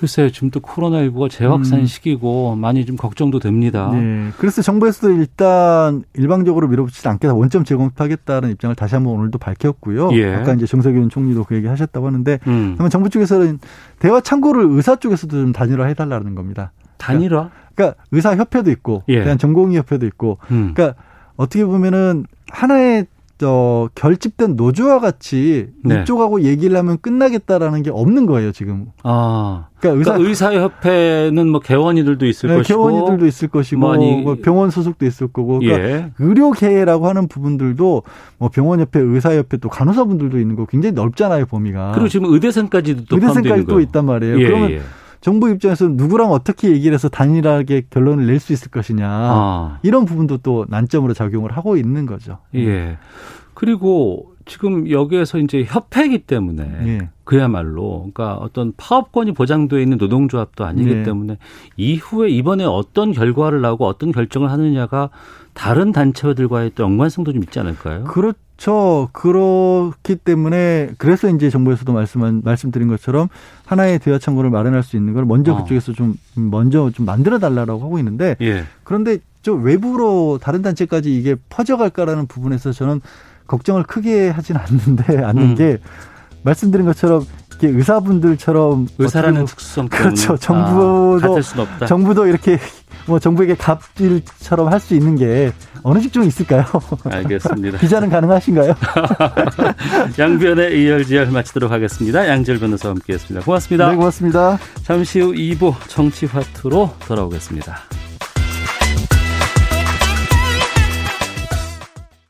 [0.00, 1.84] 글쎄요, 지금 또 코로나19가 재확산 음.
[1.84, 3.90] 시기고 많이 좀 걱정도 됩니다.
[3.92, 4.30] 네.
[4.38, 10.08] 그래서 정부에서도 일단 일방적으로 밀어붙이지 않겠다, 원점 제공하겠다는 입장을 다시 한번 오늘도 밝혔고요.
[10.14, 10.36] 예.
[10.36, 12.72] 아까 이제 정석윤 총리도 그 얘기 하셨다고 하는데, 음.
[12.76, 13.58] 그러면 정부 쪽에서는
[13.98, 16.72] 대화 창구를 의사 쪽에서도 좀 단일화 해달라는 겁니다.
[16.96, 17.50] 단일화?
[17.74, 19.22] 그러니까, 그러니까 의사협회도 있고, 예.
[19.22, 20.72] 대한 전공의협회도 있고, 음.
[20.74, 20.98] 그러니까
[21.36, 23.04] 어떻게 보면은 하나의
[23.40, 26.02] 저 결집된 노조와 같이 네.
[26.02, 28.88] 이쪽하고 얘기를 하면 끝나겠다라는 게 없는 거예요 지금.
[29.02, 34.36] 아, 그러니까 의사 그러니까 의사협회는 뭐 개원이들도 있을 네, 것이고, 개원이들도 있을 것이고, 뭐, 뭐
[34.42, 36.10] 병원 소속도 있을 거고, 그러니까 예.
[36.18, 38.02] 의료계라고 하는 부분들도
[38.36, 41.92] 뭐 병원협회, 의사협회 또 간호사분들도 있는 거 굉장히 넓잖아요 범위가.
[41.92, 44.38] 그리고 지금 의대생까지도 또 의대생까지 또 있단 말이에요.
[44.38, 44.80] 예, 그러면 예.
[45.20, 49.78] 정부 입장에서 누구랑 어떻게 얘기를 해서 단일하게 결론을 낼 수 있을 것이냐 아.
[49.82, 52.38] 이런 부분도 또 난점으로 작용을 하고 있는 거죠.
[52.54, 52.96] 예.
[53.52, 57.10] 그리고 지금 여기에서 이제 협회이기 때문에 예.
[57.24, 61.02] 그야말로 그러니까 어떤 파업권이 보장되어 있는 노동조합도 아니기 예.
[61.02, 61.36] 때문에
[61.76, 65.10] 이후에 이번에 어떤 결과를 나오고 어떤 결정을 하느냐가
[65.60, 68.04] 다른 단체들과의 또 연관성도 좀 있지 않을까요?
[68.04, 69.10] 그렇죠.
[69.12, 73.28] 그렇기 때문에 그래서 이제 정부에서도 말씀 말씀드린 것처럼
[73.66, 75.62] 하나의 대화 창구를 마련할 수 있는 걸 먼저 어.
[75.62, 78.64] 그쪽에서 좀 먼저 좀 만들어 달라고 하고 있는데 예.
[78.84, 83.02] 그런데 좀 외부로 다른 단체까지 이게 퍼져갈까라는 부분에서 저는
[83.46, 85.54] 걱정을 크게 하진 않는데 않는 음.
[85.56, 85.76] 게
[86.42, 87.26] 말씀드린 것처럼
[87.60, 90.36] 이게 의사분들처럼 의사라는 특성 때문에 그렇죠.
[90.36, 91.38] 정부도
[91.80, 92.58] 아, 정부도 이렇게
[93.06, 95.52] 뭐 정부에게 갑질처럼 할 수 있는 게
[95.82, 96.64] 어느 직종 있을까요?
[97.04, 97.78] 알겠습니다.
[97.78, 98.74] 비자는 가능하신가요?
[100.18, 102.26] 양변의 이열지열 마치도록 하겠습니다.
[102.28, 103.44] 양질 변호사와 함께했습니다.
[103.44, 103.90] 고맙습니다.
[103.90, 104.58] 네, 고맙습니다.
[104.82, 107.76] 잠시 후 2부 정치화투로 돌아오겠습니다.